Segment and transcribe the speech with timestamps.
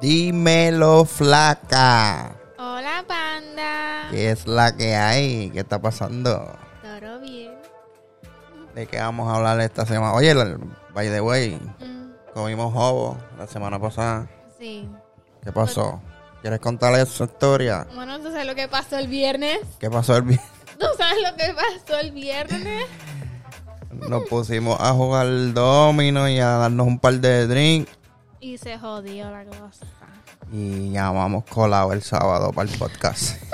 [0.00, 2.36] Dímelo, flaca.
[2.58, 4.08] Hola, panda.
[4.10, 5.50] ¿Qué es la que hay?
[5.50, 6.56] ¿Qué está pasando?
[6.82, 7.52] Todo bien.
[8.74, 10.12] ¿De qué vamos a hablar esta semana?
[10.14, 10.58] Oye, el-
[10.94, 14.28] by the way, Mm, comimos hobo la semana pasada.
[14.58, 14.88] sí.
[15.42, 16.00] ¿Qué pasó?
[16.42, 17.86] ¿Quieres contarle esa historia?
[17.94, 19.58] Bueno, ¿tú sabes lo que pasó el viernes?
[19.80, 20.46] ¿Qué pasó el viernes?
[20.78, 22.84] ¿Tú sabes lo que pasó el viernes?
[24.08, 27.90] Nos pusimos a jugar domino y a darnos un par de drinks.
[28.40, 29.86] Y se jodió la cosa.
[30.52, 33.42] Y llamamos colado el sábado para el podcast.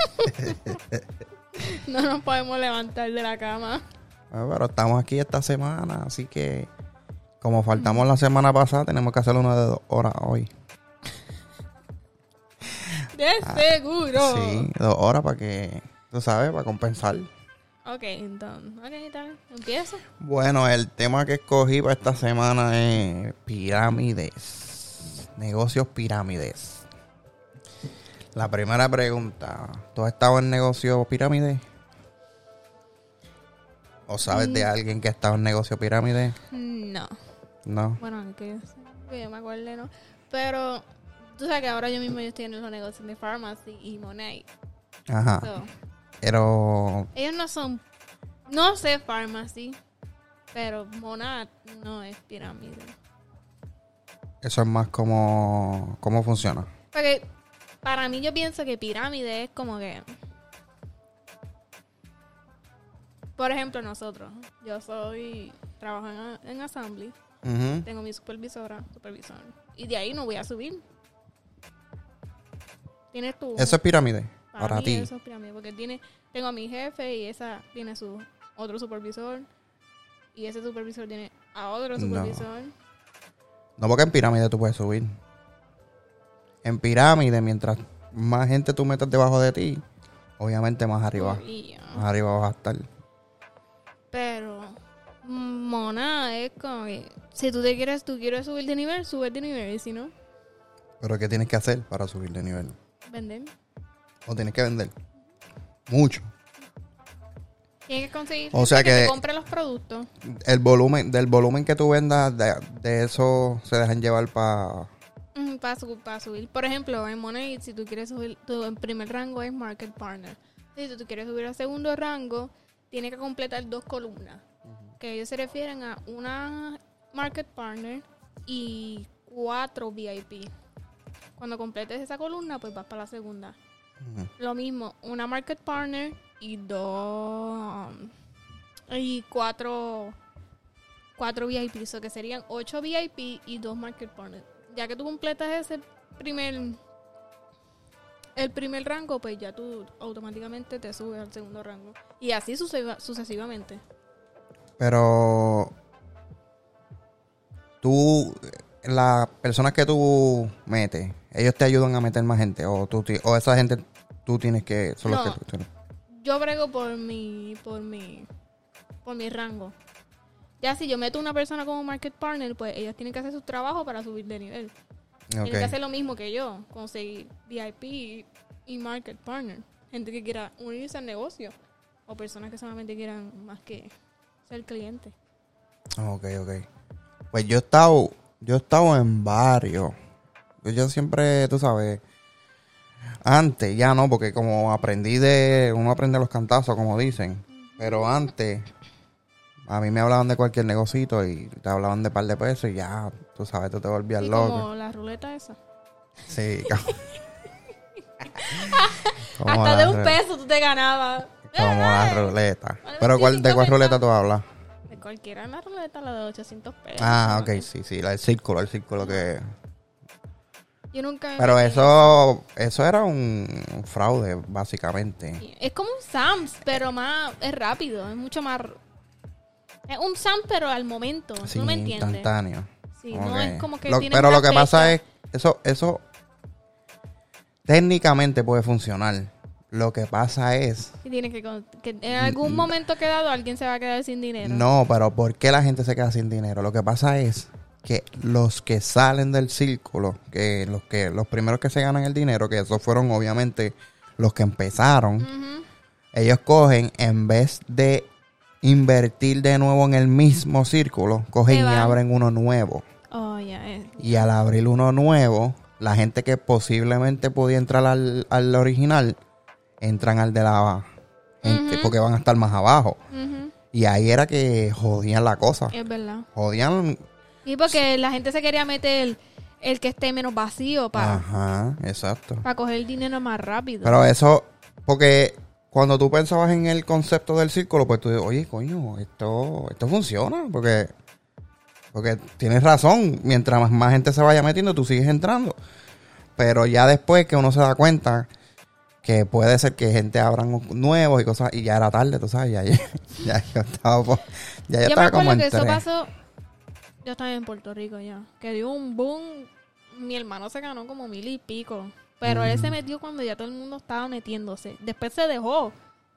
[1.87, 3.81] No nos podemos levantar de la cama.
[4.31, 6.67] Ah, Pero estamos aquí esta semana, así que
[7.41, 10.49] como faltamos la semana pasada, tenemos que hacer una de dos horas hoy.
[13.17, 14.19] De seguro.
[14.19, 17.15] Ah, Sí, dos horas para que, tú sabes, para compensar.
[17.85, 18.71] Ok, entonces.
[18.79, 19.37] Ok, tal.
[19.55, 19.97] Empieza.
[20.19, 25.29] Bueno, el tema que escogí para esta semana es pirámides.
[25.37, 26.84] Negocios pirámides.
[28.35, 31.57] La primera pregunta, ¿tú has estado en negocios pirámides?
[34.07, 36.33] ¿O sabes de alguien que ha estado en negocio pirámides?
[36.51, 37.07] No.
[37.63, 37.97] No.
[38.01, 38.57] Bueno, que
[39.09, 39.89] yo, me acuerde, ¿no?
[40.29, 40.83] Pero
[41.37, 44.45] tú sabes que ahora yo mismo yo estoy en los negocios de Pharmacy y Monet.
[45.07, 45.39] Ajá.
[45.39, 45.63] So,
[46.19, 47.79] Pero ellos no son.
[48.51, 49.73] No sé Pharmacy,
[50.53, 51.47] pero Monat
[51.85, 52.75] no es pirámide.
[54.41, 55.97] eso es más como...
[56.01, 56.65] ¿Cómo funciona?
[56.91, 57.25] Porque
[57.85, 60.01] para mí yo pienso que pirámide es como que...
[63.35, 64.31] Por ejemplo, nosotros.
[64.65, 65.53] Yo soy...
[65.79, 67.13] Trabajo en, en Assembly.
[67.83, 69.37] Tengo mi supervisora, supervisor.
[69.75, 70.81] Y de ahí no voy a subir.
[73.11, 73.53] Tienes tu...
[73.55, 74.95] Eso es pirámide para mí ti.
[74.95, 75.53] Eso es pirámide.
[75.53, 76.01] Porque tiene,
[76.33, 78.19] tengo a mi jefe y esa tiene su
[78.55, 79.41] otro supervisor.
[80.33, 81.99] Y ese supervisor tiene a otro No.
[81.99, 82.63] supervisor.
[83.77, 85.03] No porque en pirámide tú puedes subir.
[86.65, 87.77] En pirámide, mientras
[88.11, 89.77] más gente tú metas debajo de ti,
[90.39, 91.39] obviamente más arriba.
[91.95, 92.75] Más arriba vas a estar.
[94.11, 94.61] Pero
[95.25, 99.41] Mona es como que si tú te quieres, tú quieres subir de nivel, sube de
[99.41, 99.73] nivel.
[99.75, 100.09] Y si no,
[101.01, 102.71] Pero ¿qué tienes que hacer para subir de nivel?
[103.11, 103.43] vender.
[104.27, 104.89] O tienes que vender.
[105.91, 106.21] Mucho.
[107.85, 110.07] Tienes que conseguir O sea que- te compre los productos.
[110.47, 114.87] El volumen, del volumen que tú vendas, de, de eso se dejan llevar para...
[116.03, 116.47] para, subir.
[116.47, 120.35] Por ejemplo, en Money, si tú quieres subir, tu en primer rango es Market Partner.
[120.75, 122.49] Si tú quieres subir al segundo rango,
[122.89, 124.41] tienes que completar dos columnas.
[124.99, 126.79] Que ellos se refieren a una
[127.13, 128.03] Market Partner
[128.45, 130.49] y cuatro VIP.
[131.35, 133.55] Cuando completes esa columna, pues vas para la segunda.
[134.39, 137.93] Lo mismo, una Market Partner y dos.
[138.91, 140.13] y cuatro.
[141.17, 144.54] Cuatro VIP, o que serían ocho VIP y dos Market Partners.
[144.75, 145.79] Ya que tú completas ese
[146.17, 146.73] primer.
[148.35, 151.93] El primer rango, pues ya tú automáticamente te subes al segundo rango.
[152.19, 153.79] Y así sucesiva- sucesivamente.
[154.77, 155.71] Pero...
[157.81, 158.33] Tú,
[158.83, 162.65] las personas que tú metes, ellos te ayudan a meter más gente.
[162.65, 163.77] O, tú, o esa gente
[164.25, 164.95] tú tienes que...
[164.97, 165.33] Son los No.
[165.33, 165.67] que tú tienes.
[166.23, 167.55] Yo brego por mi.
[167.63, 168.25] por mi.
[169.03, 169.71] por mi rango.
[170.65, 173.41] Ya si yo meto una persona como market partner, pues ellos tienen que hacer su
[173.41, 174.71] trabajo para subir de nivel.
[175.29, 178.25] Tienen que hacer lo mismo que yo, conseguir VIP y,
[178.65, 179.59] y market partner.
[179.91, 181.51] Gente que quiera unirse al negocio.
[182.07, 183.91] O personas que solamente quieran más que
[184.49, 185.11] ser cliente.
[185.99, 186.49] Ok, ok.
[187.29, 188.09] Pues yo he estado,
[188.39, 189.93] yo he estado en varios.
[190.63, 192.01] Yo siempre, tú sabes,
[193.23, 197.45] antes, ya no, porque como aprendí de, uno aprende los cantazos, como dicen.
[197.77, 198.63] Pero antes,
[199.67, 202.73] a mí me hablaban de cualquier negocito y te hablaban de par de pesos y
[202.75, 204.49] ya, tú sabes, tú te volvías Y loco.
[204.51, 205.55] como la ruleta esa.
[206.27, 206.63] Sí,
[209.45, 211.25] Hasta de un peso tú te ganabas.
[211.55, 212.77] Como la ruleta.
[212.83, 214.41] Bueno, Pero ¿cuál, ¿de cuál ruleta tú hablas?
[214.89, 217.01] De cualquiera la ruleta, la de 800 pesos.
[217.01, 219.39] Ah, ok, sí, sí, la del círculo, el círculo que...
[220.93, 225.55] Yo nunca Pero eso, eso era un fraude, básicamente.
[225.59, 228.61] Es como un Sams, pero más es rápido, es mucho más
[229.87, 232.07] es un Sams pero al momento, Sí, ¿no me entiendes?
[232.09, 232.63] instantáneo.
[233.01, 235.01] Sí, no es como que Lo- pero lo que pasa es,
[235.31, 236.01] eso, eso
[237.65, 239.31] técnicamente puede funcionar.
[239.71, 241.43] Lo que pasa es, Y tiene que,
[242.01, 244.53] en algún momento quedado alguien se va a quedar sin dinero.
[244.53, 246.61] no, pero ¿por qué la gente se queda sin dinero?
[246.61, 247.47] Lo que pasa es
[247.83, 252.13] que los que salen del círculo, que los que los primeros que se ganan el
[252.13, 253.73] dinero, que esos fueron obviamente
[254.17, 255.27] los que empezaron,
[256.13, 258.05] ellos cogen en vez de
[258.65, 262.83] invertir de nuevo en el mismo círculo, cogen y abren uno nuevo.
[263.11, 263.85] Oh, es.
[263.99, 269.17] Y al abrir uno nuevo, la gente que posiblemente podía entrar al, al original,
[269.79, 270.83] entran al de la
[271.43, 272.97] gente, porque van a estar más abajo.
[273.71, 275.67] Y ahí era que jodían la cosa.
[275.71, 276.21] Es verdad.
[276.33, 276.97] Jodían.
[277.43, 279.17] Y porque la gente se quería meter
[279.61, 282.37] el que esté menos vacío para Ajá, exacto.
[282.55, 283.83] coger el dinero más rápido.
[283.83, 284.45] Pero eso,
[284.85, 285.35] porque
[285.75, 289.89] cuando tú pensabas en el concepto del círculo, pues tú dices, oye, coño, esto, esto
[289.89, 290.87] funciona, porque,
[291.91, 295.53] porque tienes razón, mientras más, más gente se vaya metiendo, tú sigues entrando.
[296.37, 298.29] Pero ya después que uno se da cuenta
[299.01, 302.53] que puede ser que gente abran nuevos y cosas, y ya era tarde, tú sabes,
[302.53, 302.79] ya, ya,
[303.25, 304.15] ya yo estaba,
[304.69, 306.07] ya yo Yo me estaba como en que eso pasó.
[307.03, 308.23] Yo estaba en Puerto Rico ya.
[308.39, 309.45] Que dio un boom.
[309.99, 311.91] Mi hermano se ganó como mil y pico.
[312.19, 314.77] Pero él se metió cuando ya todo el mundo estaba metiéndose.
[314.79, 315.71] Después se dejó.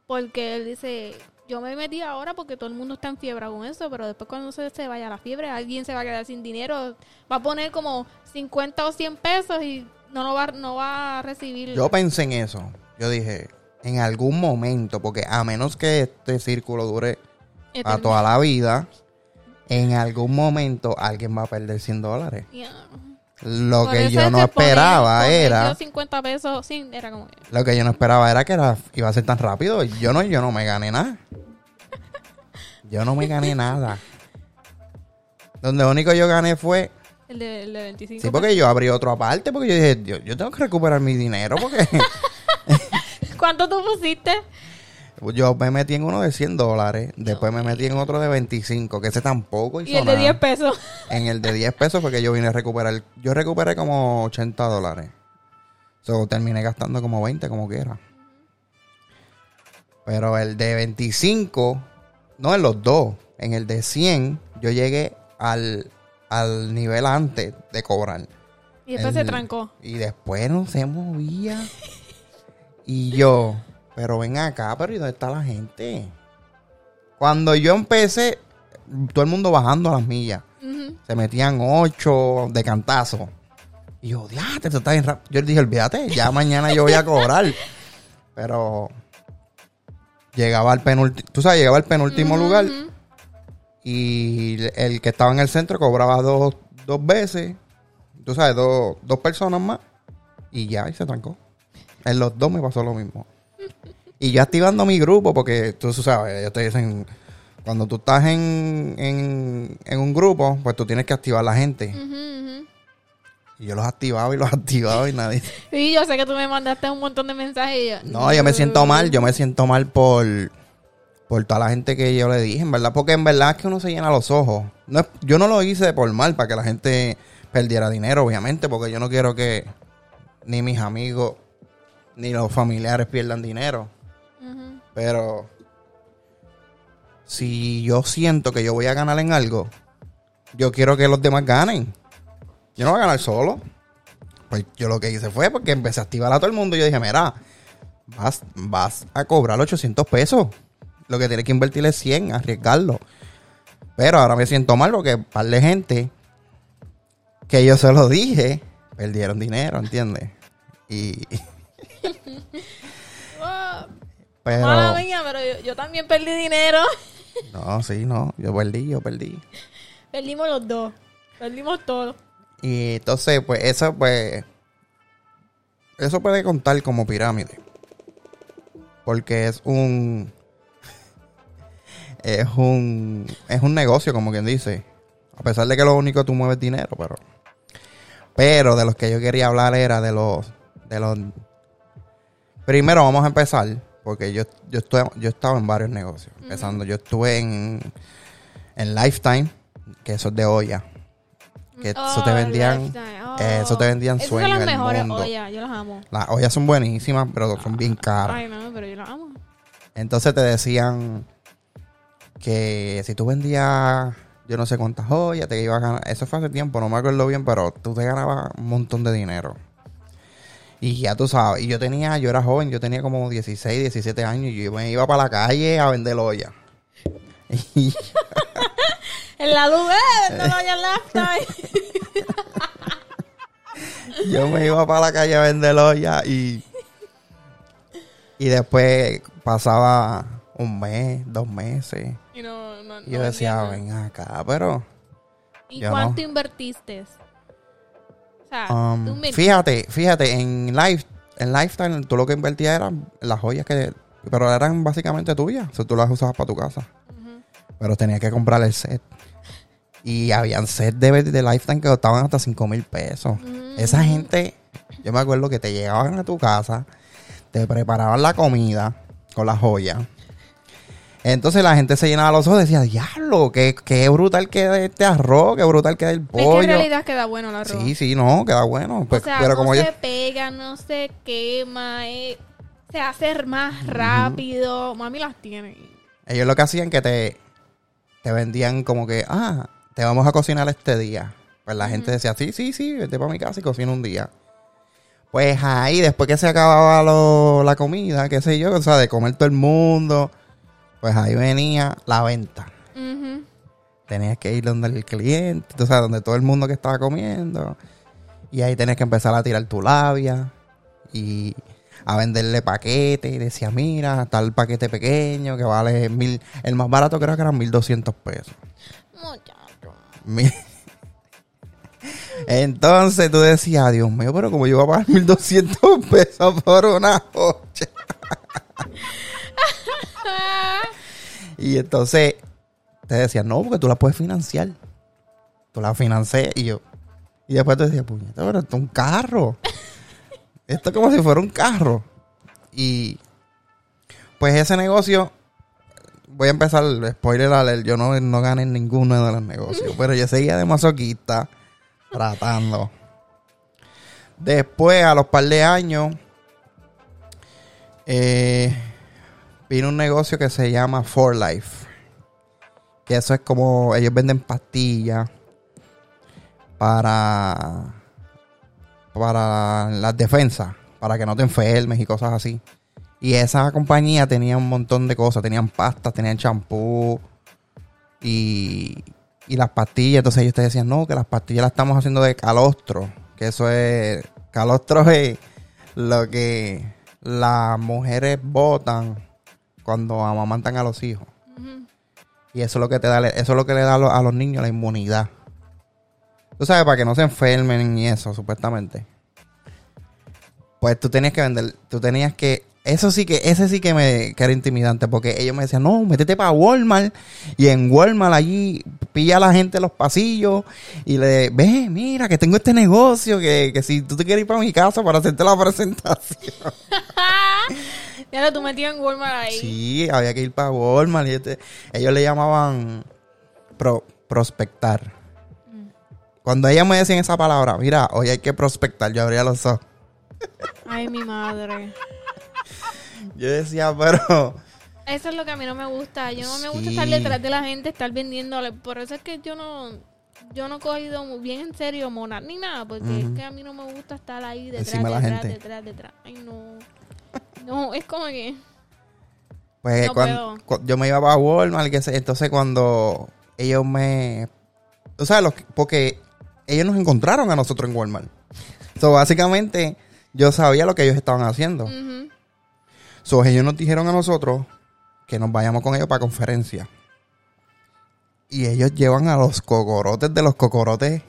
[0.06, 1.14] Porque él dice:
[1.48, 3.90] Yo me metí ahora porque todo el mundo está en fiebre con eso.
[3.90, 6.96] Pero después, cuando se, se vaya la fiebre, alguien se va a quedar sin dinero.
[7.30, 11.22] Va a poner como 50 o 100 pesos y no, lo va, no va a
[11.22, 11.74] recibir.
[11.74, 12.72] Yo pensé en eso.
[12.98, 13.48] Yo dije,
[13.82, 17.18] en algún momento, porque a menos que este círculo dure
[17.84, 18.88] a toda la vida,
[19.68, 22.46] en algún momento alguien va a perder 100 dólares.
[23.42, 27.28] Lo Por que yo no esperaba poner era, yo 50 pesos, sí, era como.
[27.52, 29.84] lo que yo no esperaba era que era, iba a ser tan rápido.
[29.84, 31.16] Yo no, yo no me gané nada.
[32.90, 33.98] Yo no me gané nada.
[35.60, 36.90] Donde único yo gané fue,
[37.28, 40.16] El de, el de 25 sí, porque yo abrí otro aparte, porque yo dije, yo,
[40.18, 41.86] yo tengo que recuperar mi dinero, porque
[43.38, 44.32] ¿Cuánto tú pusiste?
[45.34, 49.00] Yo me metí en uno de 100 dólares, después me metí en otro de 25,
[49.00, 50.20] que ese tampoco hizo Y el de nada.
[50.20, 50.80] 10 pesos.
[51.10, 53.02] En el de 10 pesos fue que yo vine a recuperar.
[53.22, 55.10] Yo recuperé como 80 dólares.
[56.02, 57.98] So, terminé gastando como 20 como quiera.
[60.04, 61.82] Pero el de 25,
[62.38, 65.90] no en los dos, en el de 100, yo llegué al,
[66.30, 68.26] al nivel antes de cobrar.
[68.86, 69.70] Y después El- se trancó.
[69.82, 71.62] Y después no se movía.
[72.86, 73.56] y yo,
[73.98, 76.06] pero ven acá, pero ¿y dónde está la gente?
[77.18, 78.38] Cuando yo empecé,
[79.12, 80.40] todo el mundo bajando las millas.
[81.04, 83.28] Se metían ocho de cantazo.
[84.00, 85.28] Y yo, diate, esto está bien rápido.
[85.32, 87.46] Yo le dije, olvídate, ya mañana yo voy a cobrar.
[88.36, 88.88] Pero
[90.32, 92.66] llegaba al penúltimo, tú sabes, llegaba al penúltimo lugar
[93.82, 96.54] y el que estaba en el centro cobraba dos,
[96.86, 97.56] dos veces,
[98.24, 99.80] tú sabes, dos, dos personas más
[100.52, 101.36] y ya, y se trancó.
[102.04, 103.26] En los dos me pasó lo mismo.
[104.18, 107.06] Y yo activando mi grupo, porque tú sabes, ellos te dicen,
[107.64, 111.94] cuando tú estás en, en, en un grupo, pues tú tienes que activar la gente.
[113.60, 115.42] Y yo los activaba y los activaba y nadie...
[115.70, 117.96] Sí, yo sé que tú me mandaste un montón de mensajes y yo...
[118.04, 120.26] No, yo me siento mal, yo me siento mal por,
[121.28, 123.66] por toda la gente que yo le dije, en verdad, porque en verdad es que
[123.68, 124.64] uno se llena los ojos.
[124.86, 127.16] No es- yo no lo hice por mal, para que la gente
[127.52, 129.64] perdiera dinero, obviamente, porque yo no quiero que
[130.46, 131.34] ni mis amigos
[132.16, 133.88] ni los familiares pierdan dinero.
[134.98, 135.48] Pero
[137.24, 139.68] si yo siento que yo voy a ganar en algo,
[140.56, 141.94] yo quiero que los demás ganen.
[142.74, 143.60] Yo no voy a ganar solo.
[144.48, 146.74] Pues yo lo que hice fue porque empecé a activar a todo el mundo.
[146.74, 147.32] y Yo dije, mira,
[148.06, 150.48] vas, vas a cobrar 800 pesos.
[151.06, 152.98] Lo que tienes que invertir es 100, arriesgarlo.
[153.96, 156.10] Pero ahora me siento mal porque un par de gente
[157.46, 158.60] que yo se lo dije,
[158.96, 160.28] perdieron dinero, ¿entiendes?
[160.88, 161.22] Y...
[164.48, 164.66] Pero...
[164.66, 166.78] Mala mía, pero yo, yo también perdí dinero.
[167.52, 168.34] No, sí, no.
[168.36, 169.38] Yo perdí, yo perdí.
[170.10, 170.92] Perdimos los dos.
[171.38, 172.16] Perdimos todo.
[172.62, 174.44] Y entonces, pues, eso, pues.
[175.98, 177.60] Eso puede contar como pirámide.
[179.04, 180.32] Porque es un.
[182.24, 183.26] Es un.
[183.48, 184.84] Es un negocio, como quien dice.
[185.36, 187.14] A pesar de que lo único tú mueves dinero, pero.
[188.34, 190.52] Pero de los que yo quería hablar era de los.
[190.88, 191.16] De los.
[192.66, 193.87] Primero vamos a empezar.
[194.04, 196.32] Porque yo, yo, estoy, yo he estado en varios negocios.
[196.42, 197.80] Empezando, yo estuve en.
[198.76, 199.50] En Lifetime,
[200.04, 200.84] que eso es de olla.
[201.82, 202.92] Que eso te Oh, vendían.
[203.26, 203.36] Oh.
[203.38, 205.22] Eso te vendían Esas sueños son las del mejores mundo.
[205.24, 205.52] ollas.
[205.52, 206.00] Yo las amo.
[206.10, 208.36] Las ollas son buenísimas, pero son bien caras.
[208.36, 209.28] Ay, no, pero yo las amo.
[209.94, 211.26] Entonces te decían
[212.38, 214.14] que si tú vendías
[214.48, 216.08] yo no sé cuántas ollas, te ibas a ganar.
[216.08, 219.12] Eso fue hace tiempo, no me acuerdo bien, pero tú te ganabas un montón de
[219.12, 219.56] dinero.
[220.80, 224.24] Y ya tú sabes, y yo tenía, yo era joven, yo tenía como 16, 17
[224.24, 226.52] años, y yo me iba para la calle a vender ollas.
[227.74, 227.94] Y
[229.38, 229.90] En la luz,
[230.32, 230.78] no lo hayas
[231.14, 231.92] Lifetime.
[234.32, 236.64] yo me iba para la calle a vender ollas y.
[238.38, 242.14] Y después pasaba un mes, dos meses.
[242.34, 244.84] Y no, no, Y yo no decía, ven acá, pero
[245.68, 247.04] ¿Y cuánto invertiste?
[248.48, 251.04] O sea, Um, fíjate, fíjate, en Life,
[251.36, 253.92] en Lifetime tú lo que invertías eran las joyas que...
[254.30, 255.68] Pero eran básicamente tuyas.
[255.70, 256.88] O sea, tú las usabas para tu casa.
[257.78, 259.00] Pero tenías que comprar el set.
[260.02, 263.38] Y habían set de, de Lifetime que costaban hasta 5 mil pesos.
[263.40, 263.78] Mm.
[263.78, 264.54] Esa gente,
[265.04, 266.86] yo me acuerdo que te llegaban a tu casa,
[267.50, 268.96] te preparaban la comida
[269.34, 269.98] con las joyas.
[271.24, 275.04] Entonces la gente se llenaba los ojos y decía, diablo, qué, qué brutal queda este
[275.04, 276.66] arroz, qué brutal queda el Es que en pollo.
[276.68, 277.82] realidad queda bueno el arroz.
[277.82, 279.04] Sí, sí, no, queda bueno.
[279.08, 282.38] Pues, o sea, pero no como se yo, pega, no se quema, eh,
[282.90, 284.94] se hace más rápido.
[284.94, 285.76] Mami las tiene.
[286.26, 287.36] ellos lo que hacían que te,
[288.22, 291.34] te vendían como que, ah, te vamos a cocinar este día.
[291.64, 294.30] Pues la gente decía, sí, sí, sí, vete para mi casa y cocina un día.
[295.30, 299.08] Pues ahí, después que se acababa lo- la comida, qué sé yo, o sea, de
[299.08, 300.30] comer todo el mundo,
[301.00, 302.66] pues ahí venía la venta.
[304.06, 307.76] Tenías que ir donde el cliente, tú sabes, donde todo el mundo que estaba comiendo.
[308.50, 310.50] Y ahí tenías que empezar a tirar tu labia
[311.12, 311.54] y
[312.06, 313.30] a venderle paquetes.
[313.30, 316.40] Y decía, mira, tal paquete pequeño que vale mil.
[316.62, 318.54] El más barato creo que eran mil doscientos pesos.
[319.14, 319.92] Muchacho.
[322.46, 326.86] Entonces tú decías, Dios mío, pero como yo voy a pagar mil doscientos pesos por
[326.86, 327.88] una joya.
[331.58, 332.36] Y entonces
[333.08, 334.68] te decían, no, porque tú la puedes financiar.
[335.72, 336.80] Tú la financias y yo.
[337.48, 339.56] Y después te decía, puñeta, pero esto es un carro.
[340.68, 342.04] esto es como si fuera un carro.
[342.72, 343.18] Y
[344.38, 345.32] pues ese negocio,
[346.28, 350.14] voy a empezar, spoiler alert, yo no, no gané en ninguno de los negocios, pero
[350.14, 351.48] yo seguía de masoquista
[352.10, 352.90] tratando.
[354.36, 356.14] Después, a los par de años,
[358.06, 358.72] eh,
[359.68, 361.86] vino un negocio que se llama For Life.
[363.04, 365.28] Que eso es como ellos venden pastillas
[366.78, 367.94] para
[369.14, 372.60] para las defensas, para que no te enfermes y cosas así.
[373.20, 377.20] Y esa compañía tenía un montón de cosas, tenían pastas, tenían champú
[378.20, 379.04] y,
[379.48, 380.18] y las pastillas.
[380.18, 383.68] Entonces ellos te decían, no, que las pastillas las estamos haciendo de calostro, que eso
[383.68, 385.36] es, calostro es
[385.96, 389.27] lo que las mujeres botan
[389.88, 391.26] cuando amamantan a los hijos.
[392.52, 394.12] Y eso es lo que te da, eso es lo que le da a los,
[394.12, 395.30] a los niños la inmunidad.
[396.58, 399.06] Tú sabes, para que no se enfermen y eso, supuestamente.
[400.78, 404.34] Pues tú tenías que vender, tú tenías que, eso sí que, ese sí que me
[404.34, 407.14] que era intimidante, porque ellos me decían, no, métete para Walmart,
[407.56, 410.64] y en Walmart allí pilla a la gente en los pasillos,
[411.06, 414.46] y le, ve, mira, que tengo este negocio, que, que si tú te quieres ir
[414.46, 416.74] para mi casa para hacerte la presentación.
[418.32, 419.58] Ya lo tú metías en Walmart ahí.
[419.58, 421.26] Sí, había que ir para Walmart.
[421.28, 421.58] Y este-
[421.92, 423.04] ellos le llamaban
[423.76, 425.12] pro- prospectar.
[426.42, 429.80] Cuando ellas me decían esa palabra, mira, hoy hay que prospectar, yo abría los ojos.
[430.86, 431.92] Ay, mi madre.
[433.36, 434.54] Yo decía, pero...
[435.06, 436.32] Eso es lo que a mí no me gusta.
[436.32, 438.72] Yo no me gusta estar detrás de la gente, estar vendiéndole.
[438.72, 439.90] Por eso es que yo no,
[440.54, 443.50] yo no he cogido muy bien en serio monar ni nada, porque es que a
[443.50, 445.48] mí no me gusta estar ahí detrás, Encima detrás, gente.
[445.48, 446.12] detrás, detrás.
[446.24, 446.78] Ay, no.
[447.64, 448.56] No, es como que.
[449.82, 454.48] Pues No cuando, yo me iba para Walmart, que entonces cuando ellos me...
[455.16, 456.20] Tú sabes, los que- porque
[456.66, 458.28] ellos nos encontraron a nosotros en Walmart.
[459.00, 459.96] So, básicamente,
[460.32, 461.84] yo sabía lo que ellos estaban haciendo.
[461.84, 462.28] ujú.
[463.22, 464.66] So, ellos nos dijeron a nosotros
[465.26, 466.88] que nos vayamos con ellos para conferencia.
[468.50, 471.22] Y ellos llevan a los cocorotes de los cocorotes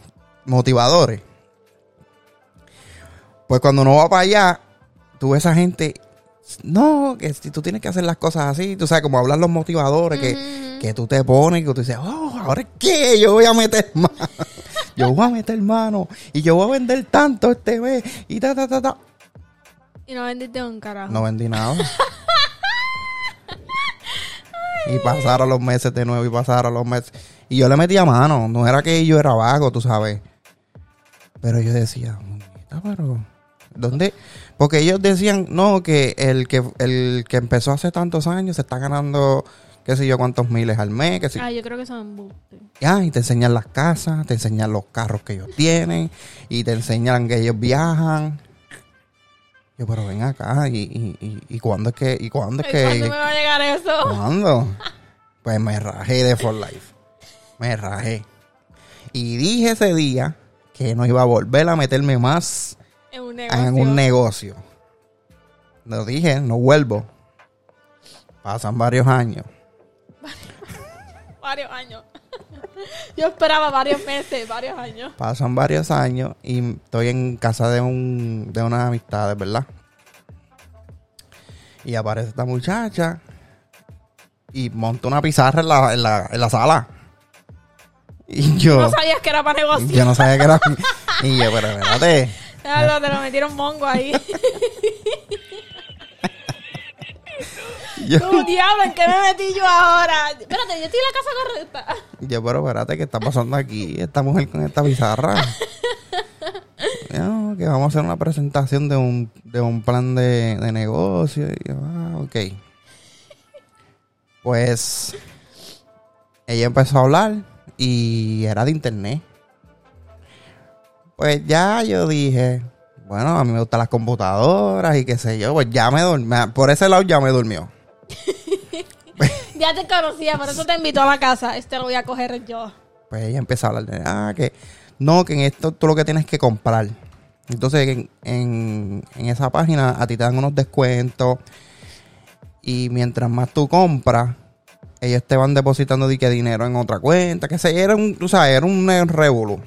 [0.45, 1.21] motivadores.
[3.47, 4.59] Pues cuando uno va para allá,
[5.19, 5.93] tú ves a esa gente.
[6.63, 9.49] No, que si tú tienes que hacer las cosas así, tú sabes, como hablan los
[9.49, 13.53] motivadores, que, que tú te pones, que tú dices, oh, ahora qué, yo voy a
[13.53, 14.13] meter mano.
[14.95, 16.07] Yo voy a meter mano.
[16.33, 18.03] Y yo voy a vender tanto este mes.
[18.27, 18.97] Y ta, ta, ta, ta.
[20.07, 21.13] Y no vendiste un carajo.
[21.13, 21.75] No vendí nada.
[24.91, 27.13] y pasaron los meses de nuevo y pasaron los meses.
[27.47, 28.47] Y yo le metía mano.
[28.47, 30.19] No era que yo era vago, tú sabes.
[31.41, 33.23] Pero yo decía, "Muñeca, pero
[33.75, 34.13] ¿dónde?
[34.59, 38.77] Porque ellos decían, no, que el que el que empezó hace tantos años se está
[38.77, 39.45] ganando
[39.85, 41.39] qué sé yo cuántos miles al mes, que.
[41.39, 42.59] Ah, yo creo que son embustes.
[42.81, 46.11] Ya, y te enseñan las casas, te enseñan los carros que ellos tienen,
[46.49, 48.41] y te enseñan que ellos viajan.
[49.77, 52.83] Yo, pero ven acá, y, y, y, y cuándo es que, y cuándo es que,
[52.83, 53.91] ¿Cuándo me va a llegar eso?
[54.03, 54.67] ¿cuándo?
[55.41, 56.93] Pues me rajé de For Life.
[57.59, 58.25] Me rajé.
[59.13, 60.35] Y dije ese día
[60.73, 62.77] que no iba a volver a meterme más
[63.11, 63.67] En un negocio.
[63.67, 64.55] en un negocio.
[65.85, 67.05] Lo dije, no vuelvo.
[68.43, 69.45] Pasan varios años.
[71.41, 72.03] Varios años.
[73.17, 75.11] Yo esperaba varios meses, varios años.
[75.17, 79.65] Pasan varios años y estoy en casa de un de unas amistades, ¿verdad?
[81.83, 83.19] Y aparece esta muchacha
[84.53, 86.87] y monta una pizarra en la, en la, en la sala.
[88.27, 89.89] Y yo, No sabías que era para negociar.
[89.91, 90.59] yo no sabía que era.
[91.23, 92.29] Y yo, pero espérate.
[92.61, 94.11] Claro, te lo metieron mongo ahí.
[98.07, 100.31] Yo, Como diablo, ¿en qué me metí yo ahora?
[100.31, 101.95] Espérate, yo estoy en la casa correcta.
[102.21, 103.95] yo, pero espérate, ¿qué está pasando aquí?
[103.99, 105.35] Esta mujer con esta pizarra.
[107.11, 111.47] No, que vamos a hacer una presentación de un, de un plan de, de negocio.
[111.47, 112.35] Y yo, ah, ok.
[114.43, 115.15] Pues
[116.47, 117.35] ella empezó a hablar
[117.77, 119.21] y era de internet.
[121.19, 122.61] Pues ya yo dije,
[123.05, 126.33] bueno, a mí me gustan las computadoras y qué sé yo, pues ya me dormí,
[126.53, 127.69] por ese lado ya me durmió.
[129.55, 131.57] Ya te conocía, por eso te invitó a la casa.
[131.57, 132.71] Este lo voy a coger yo.
[133.09, 134.53] Pues ella empezó a hablar de, ah, que
[134.99, 136.87] no, que en esto tú lo que tienes que comprar.
[137.49, 141.39] Entonces, en, en, en esa página a ti te dan unos descuentos
[142.61, 144.37] y mientras más tú compras,
[145.01, 148.55] ellos te van depositando que dinero en otra cuenta, que sé, era un, tú sabes,
[148.55, 149.59] era un revolú.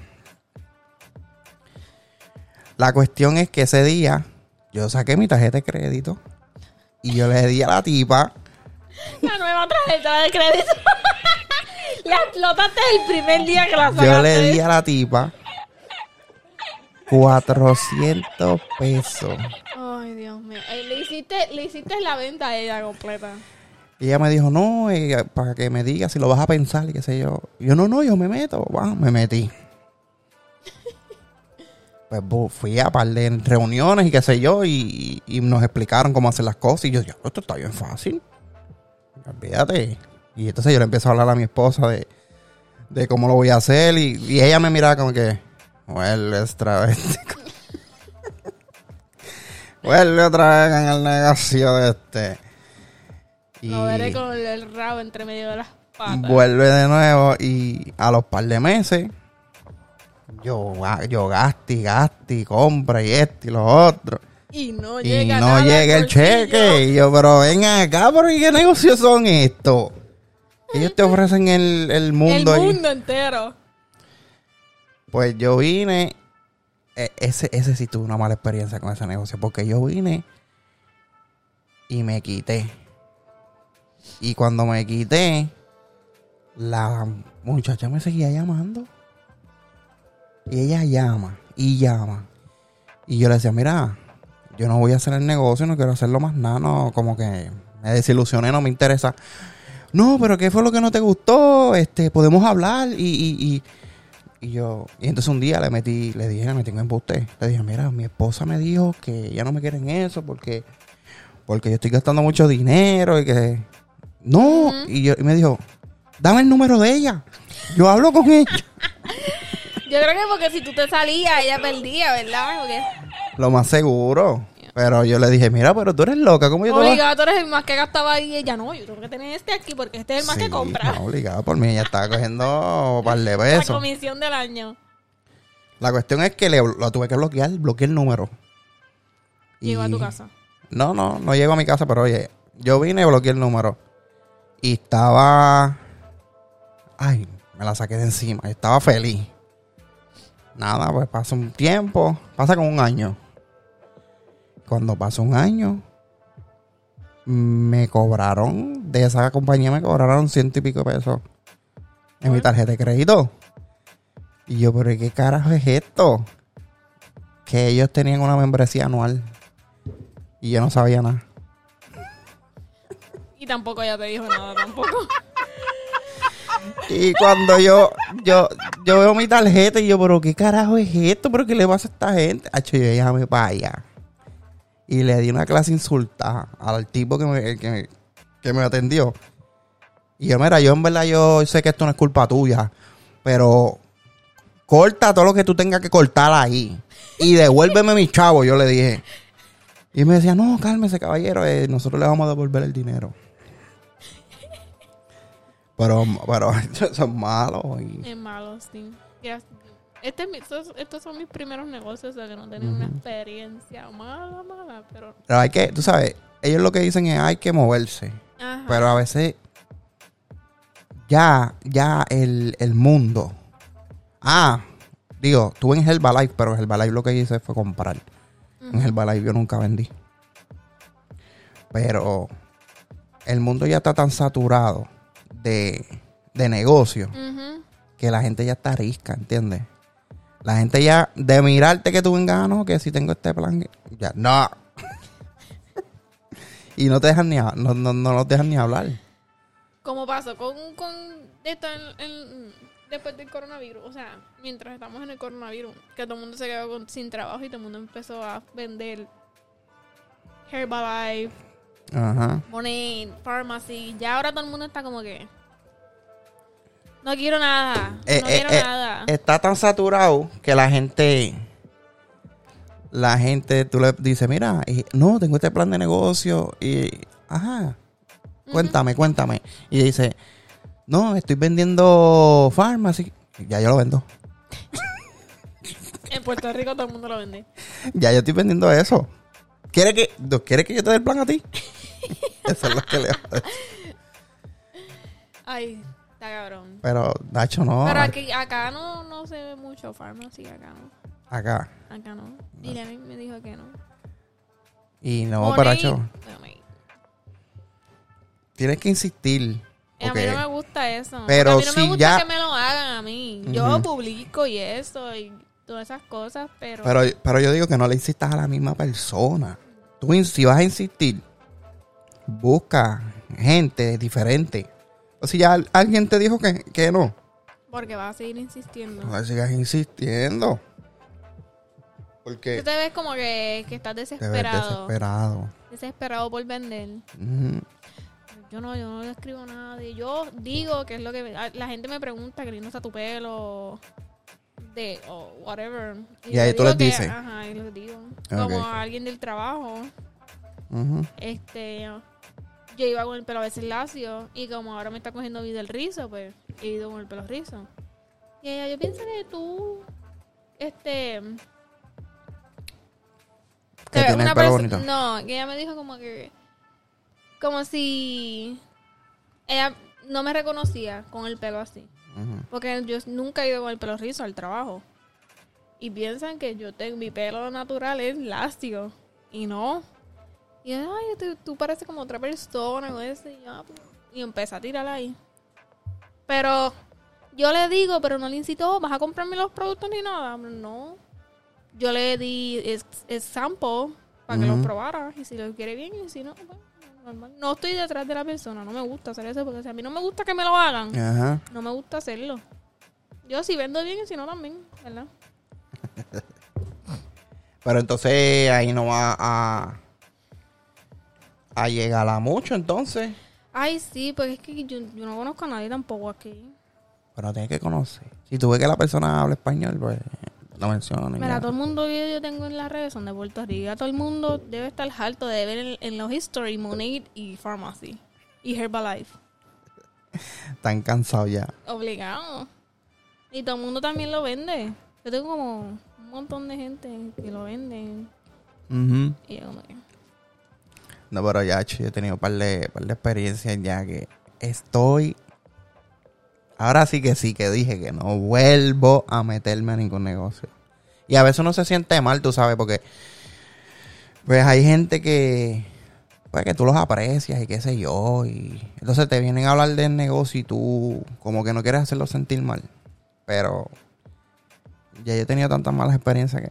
[2.77, 4.25] La cuestión es que ese día
[4.73, 6.19] yo saqué mi tarjeta de crédito
[7.03, 8.33] y yo le di a la tipa
[9.21, 10.73] La nueva tarjeta de crédito.
[12.05, 14.07] la explotaste el primer día que la sacaste.
[14.07, 15.33] Yo le di a la tipa
[17.13, 19.37] 400 pesos.
[19.77, 20.59] Ay, Dios mío.
[20.71, 23.33] Eh, le, hiciste, le hiciste la venta a ella completa.
[24.01, 26.89] Y ella me dijo, no, eh, para que me digas si lo vas a pensar
[26.89, 27.43] y qué sé yo.
[27.59, 28.65] Yo, no, no, yo me meto.
[28.75, 29.51] Va, me metí.
[32.21, 36.29] Pues fui a par de reuniones y qué sé yo y, y nos explicaron cómo
[36.29, 36.85] hacer las cosas.
[36.87, 38.21] Y yo, ya, esto está bien fácil.
[39.27, 39.97] Olvídate.
[40.37, 42.07] Y entonces yo le empiezo a hablar a mi esposa de,
[42.91, 43.97] de cómo lo voy a hacer.
[43.97, 45.39] Y, y ella me miraba como que,
[45.87, 46.99] vuelve otra vez.
[49.83, 52.39] vuelve otra vez en el negocio de este.
[53.61, 56.29] Y Lo veré con el rabo entre medio de las patas.
[56.29, 59.09] vuelve de nuevo y a los par de meses
[60.43, 64.21] yo, ga- yo gasto y gasto y compra y esto y lo otro.
[64.51, 66.85] y no Y llega no nada al llega el cheque.
[66.85, 69.93] Y yo, pero ven acá, pero ¿y qué negocios son estos?
[70.75, 72.53] Ellos te ofrecen el, el El mundo.
[72.55, 72.61] ahí.
[72.63, 73.55] mundo entero.
[75.11, 76.17] Pues yo vine,
[76.97, 80.25] e- ese, ese sí tuve una mala experiencia con ese negocio, porque yo vine
[81.89, 82.67] y me quité.
[84.21, 85.49] Y cuando me quité,
[86.57, 87.07] la
[87.45, 88.85] muchacha me seguía llamando.
[90.51, 92.27] Y ella llama y llama.
[93.07, 93.99] Y yo le decía, mira,
[94.59, 97.51] yo no voy a hacer el negocio, no quiero hacerlo más nada, no, como que
[97.83, 99.15] me desilusioné, no me interesa.
[99.93, 101.75] No, pero ¿qué fue lo que no te gustó?
[101.75, 103.63] Este, podemos hablar y, y, y,
[104.41, 107.29] y yo, y entonces un día le metí, le dije, le metí en embuste.
[107.41, 110.65] Le dije, mira, mi esposa me dijo que ella no me quiere en eso porque,
[111.47, 113.63] porque yo estoy gastando mucho dinero y que.
[114.25, 115.59] No, y, yo, y me dijo,
[116.19, 117.25] dame el número de ella.
[117.77, 118.47] Yo hablo con ella.
[119.93, 122.61] Yo creo que porque si tú te salías, ella perdía, ¿verdad?
[122.61, 122.83] Porque
[123.37, 124.47] Lo más seguro.
[124.75, 127.17] Pero yo le dije, mira, pero tú eres loca, ¿cómo yo te voy a- obligado,
[127.17, 128.33] tú eres el más que gastaba ahí.
[128.33, 130.45] Y ella, no, yo tengo que tener este aquí porque este es el más Sí,
[130.45, 130.93] que compra.
[130.95, 134.77] no, obligado por mí, ella estaba cogiendo un par de La comisión del año.
[135.79, 138.31] La cuestión es que le, lo tuve que bloquear, bloqueé el número.
[139.61, 140.31] Llegó a tu casa.
[140.71, 143.77] No, no, no llego a mi casa, pero oye, yo vine y bloqueé el número.
[144.63, 145.77] Y estaba.
[146.97, 147.29] Ay,
[147.59, 148.49] me la saqué de encima.
[148.49, 149.21] Estaba feliz.
[150.63, 152.17] Nada, pues pasa un tiempo.
[152.37, 153.17] Pasa como un año.
[154.69, 155.83] Cuando pasa un año,
[157.25, 158.93] me cobraron.
[158.93, 161.21] De esa compañía me cobraron ciento y pico de pesos.
[162.21, 163.29] En mi tarjeta de crédito.
[164.47, 166.25] Y yo, pero ¿qué carajo es esto?
[167.45, 169.21] Que ellos tenían una membresía anual.
[170.41, 171.25] Y yo no sabía nada.
[173.37, 174.89] Y tampoco ella te dijo nada, tampoco.
[176.89, 177.91] Y cuando yo,
[178.25, 178.49] yo,
[178.85, 181.31] yo veo mi tarjeta y yo, pero ¿qué carajo es esto?
[181.31, 182.49] ¿Pero qué le pasa a esta gente?
[182.53, 183.85] Hacho, yo llamé para.
[184.89, 187.89] Y le di una clase insultada al tipo que me, que, me-
[188.43, 189.15] que me atendió.
[190.19, 192.71] Y yo, mira, yo en verdad yo sé que esto no es culpa tuya,
[193.23, 193.79] pero
[194.67, 196.79] corta todo lo que tú tengas que cortar ahí.
[197.19, 199.03] Y devuélveme mi chavo, yo le dije.
[199.95, 203.13] Y me decía, no, cálmese, caballero, eh, nosotros le vamos a devolver el dinero.
[205.83, 206.53] Pero, pero
[206.95, 207.65] son malos.
[207.81, 208.95] y- Es malo, sí.
[210.03, 214.43] Este, estos, estos son mis primeros negocios, o sea que no tenía una experiencia mala,
[214.43, 215.15] mala, pero...
[215.27, 218.13] Pero hay que, tú sabes, ellos lo que dicen es hay que moverse.
[218.41, 218.65] Ajá.
[218.67, 219.37] Pero a veces
[221.09, 223.33] ya, ya el, el mundo.
[224.21, 224.65] Ah,
[225.21, 227.97] digo, estuve en Herbalife, pero Herbalife lo que hice fue comprar.
[228.61, 229.89] En Herbalife yo nunca vendí.
[231.73, 232.27] Pero
[233.27, 234.89] el mundo ya está tan saturado
[235.43, 235.85] de,
[236.35, 237.11] de negocio
[237.99, 239.63] que la gente ya está risca, ¿entiendes?
[240.43, 243.65] La gente ya, de mirarte que tú vengas, ah, no, que si tengo este plan,
[243.99, 244.51] ya, no.
[246.77, 248.87] y no te dejan ni, no, no, no nos dejan ni hablar.
[249.83, 250.93] Como pasó con, con
[251.45, 251.67] esto
[251.99, 252.53] en- en-
[252.91, 256.47] después del coronavirus, o sea, mientras estamos en el coronavirus, que todo el mundo se
[256.47, 259.07] quedó con- sin trabajo y todo el mundo empezó a vender
[260.51, 261.33] Herbalife,
[261.95, 262.43] Ajá.
[262.51, 265.27] Money, Pharmacy, ya ahora todo el mundo está como que
[267.03, 269.05] no quiero nada, Eh, no eh, quiero eh, nada.
[269.09, 271.35] Está tan saturado que la gente,
[272.93, 274.61] la gente, tú le dices, mira,
[274.93, 276.91] no, tengo este plan de negocio y,
[277.29, 277.77] ajá,
[278.51, 279.43] cuéntame, cuéntame.
[279.69, 280.15] Y dice,
[280.87, 283.13] no, estoy vendiendo pharmacy.
[283.49, 284.05] Ya yo lo vendo.
[286.11, 287.47] En Puerto Rico todo el mundo lo vende.
[287.95, 289.09] Ya yo estoy vendiendo eso.
[289.73, 291.43] ¿Quiere que, no, ¿quiere que yo te dé el plan a ti?
[292.45, 293.09] eso es lo que le
[295.45, 295.83] Ay,
[296.13, 296.79] está cabrón.
[296.83, 297.85] Pero, Nacho, no.
[297.87, 300.91] Pero aquí, acá no, no se ve mucho Pharmacy, acá no.
[301.37, 301.69] Acá.
[301.91, 302.37] Acá no.
[302.63, 303.65] Y Lenny me dijo que no.
[305.01, 306.01] Y no, Money, pero, Nacho,
[308.55, 309.61] tienes que insistir.
[310.01, 311.25] A mí no me gusta eso.
[311.27, 313.43] Pero a mí no si me gusta ya- que me lo hagan a mí.
[313.47, 313.83] Yo Ujú.
[313.83, 315.33] publico y eso y
[315.67, 316.83] todas esas cosas, pero...
[316.85, 319.59] Pero, pero yo digo que no le insistas a la misma persona.
[320.01, 321.21] Tú, si vas a insistir,
[322.27, 323.03] busca
[323.37, 324.69] gente diferente.
[325.21, 327.15] O si ya al- alguien te dijo que, que no,
[327.71, 329.05] Porque vas a seguir insistiendo.
[329.05, 330.61] no sigas insistiendo.
[332.25, 334.71] Porque Tú te ves como que, que estás desesperado.
[334.87, 335.49] desesperado.
[335.71, 336.89] Desesperado por vender.
[338.51, 339.95] Yo no, yo no le escribo a nadie.
[339.95, 341.33] Yo digo que es lo que...
[341.55, 343.81] La gente me pregunta que lindo está tu pelo
[344.75, 345.97] de o whatever.
[346.29, 347.09] Y ahí yo tú les que- dices.
[347.09, 348.01] Ajá, y les digo.
[348.29, 349.83] Como a alguien del trabajo.
[351.19, 351.83] Este,
[352.79, 355.61] yo iba con el pelo a veces lacio y como ahora me está cogiendo vida
[355.61, 357.67] el rizo, pues he ido con el pelo rizo.
[358.43, 359.81] Y ella, yo pienso que tú,
[360.59, 361.21] este,
[363.91, 364.79] Que te el una pelo bonito.
[364.79, 366.31] No, que ella me dijo como que,
[367.41, 368.59] como si
[369.47, 369.75] ella
[370.09, 371.87] no me reconocía con el pelo así.
[372.51, 374.83] Porque yo nunca he ido con el pelo rizo al trabajo.
[375.81, 378.93] Y piensan que yo tengo mi pelo natural es lacio.
[379.31, 379.83] Y no.
[380.65, 380.87] Y ay,
[381.19, 383.29] tú, tú pareces como otra persona o eso.
[383.29, 383.81] Y, pues,
[384.13, 385.15] y empecé a tirar ahí.
[386.27, 386.73] Pero
[387.37, 390.37] yo le digo, pero no le incito, "Oh, ¿vas a comprarme los productos ni nada?
[390.37, 390.97] No.
[391.79, 393.95] Yo le di es, es sample
[394.27, 395.13] para que los probara.
[395.17, 396.47] Y si lo quiere bien, y si no, pues,
[397.03, 397.33] normal.
[397.39, 398.65] No estoy detrás de la persona.
[398.65, 399.45] No me gusta hacer eso.
[399.45, 400.97] Porque si a mí no me gusta que me lo hagan.
[400.97, 401.41] Ajá.
[401.53, 402.41] No me gusta hacerlo.
[403.29, 405.07] Yo si vendo bien y si no también, ¿verdad?
[407.65, 409.75] Pero entonces ahí no va a,
[411.55, 413.13] a llegar a mucho entonces.
[413.53, 416.53] Ay, sí, pues es que yo, yo no conozco a nadie tampoco aquí.
[417.15, 418.09] Pero tienes que conocer.
[418.29, 419.99] Si tú ves que la persona habla español, pues
[421.19, 421.41] Mira, ya.
[421.41, 423.65] todo el mundo que yo tengo en las redes son de Puerto Rico.
[423.65, 427.37] Ya Todo el mundo debe estar harto de ver en, en los history Monade y
[427.37, 427.99] Pharmacy.
[428.43, 429.23] Y Herbalife.
[430.53, 431.49] Están cansados ya.
[431.67, 432.47] Obligado.
[433.31, 434.73] Y todo el mundo también lo vende.
[435.05, 438.09] Yo tengo como un montón de gente que lo venden.
[439.29, 439.75] Y yo que...
[441.11, 444.09] No, pero ya, yo he tenido un par de, par de experiencias ya que
[444.41, 445.17] estoy...
[446.63, 450.49] Ahora sí que sí, que dije que no vuelvo a meterme a ningún negocio.
[451.09, 452.81] Y a veces uno se siente mal, tú sabes, porque...
[454.25, 455.67] Pues hay gente que...
[456.31, 458.25] Pues que tú los aprecias y qué sé yo.
[458.27, 462.07] Y entonces te vienen a hablar del negocio y tú como que no quieres hacerlo
[462.07, 462.63] sentir mal.
[463.27, 463.69] Pero...
[465.05, 466.49] Ya yo he tenido tantas malas experiencias que...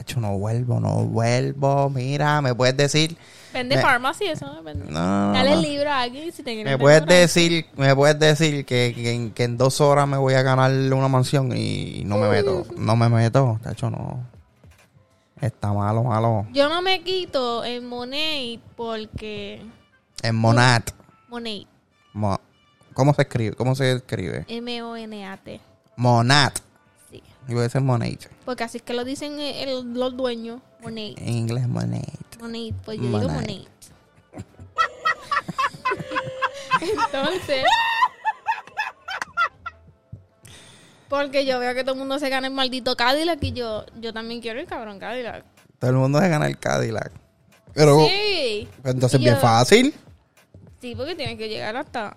[0.00, 1.90] Hecho, no vuelvo, no vuelvo.
[1.90, 3.16] Mira, me puedes decir...
[3.52, 4.90] Vende Me- Pharmacy, eso no vende.
[4.90, 8.92] No, Dale el libro a alguien si te Me puedes decir, me puedes decir que,
[8.94, 12.28] que en, que en dos horas me voy a ganar una mansión y no me
[12.28, 12.64] meto.
[12.78, 14.24] No me meto, de hecho no.
[15.40, 16.46] Está malo, malo.
[16.52, 19.62] Yo no me quito en Monet porque...
[20.22, 20.90] En Monat.
[21.28, 21.66] Monet.
[22.12, 22.40] Mo-
[22.94, 23.56] ¿Cómo se escribe?
[23.56, 24.44] ¿Cómo se escribe?
[24.48, 25.60] M-O-N-A-T.
[25.96, 26.58] Monat.
[27.50, 28.28] Y puede ser Monate.
[28.44, 30.60] Porque así es que lo dicen eh, el- los dueños.
[30.80, 31.18] Monet.
[31.18, 32.06] En inglés Monate.
[32.40, 32.74] Monet.
[32.84, 33.34] Pues yo digo Monet.
[33.34, 33.68] Monet.
[36.80, 37.64] Entonces...
[41.08, 44.12] Porque yo veo que todo el mundo se gana el maldito Cadillac y yo, yo
[44.12, 45.44] también quiero el cabrón Cadillac.
[45.80, 47.10] Todo el mundo se gana el Cadillac.
[47.74, 48.68] Pero Sí.
[48.80, 49.92] pues, entonces es bien fácil.
[50.80, 52.16] Sí, porque tienes que llegar hasta,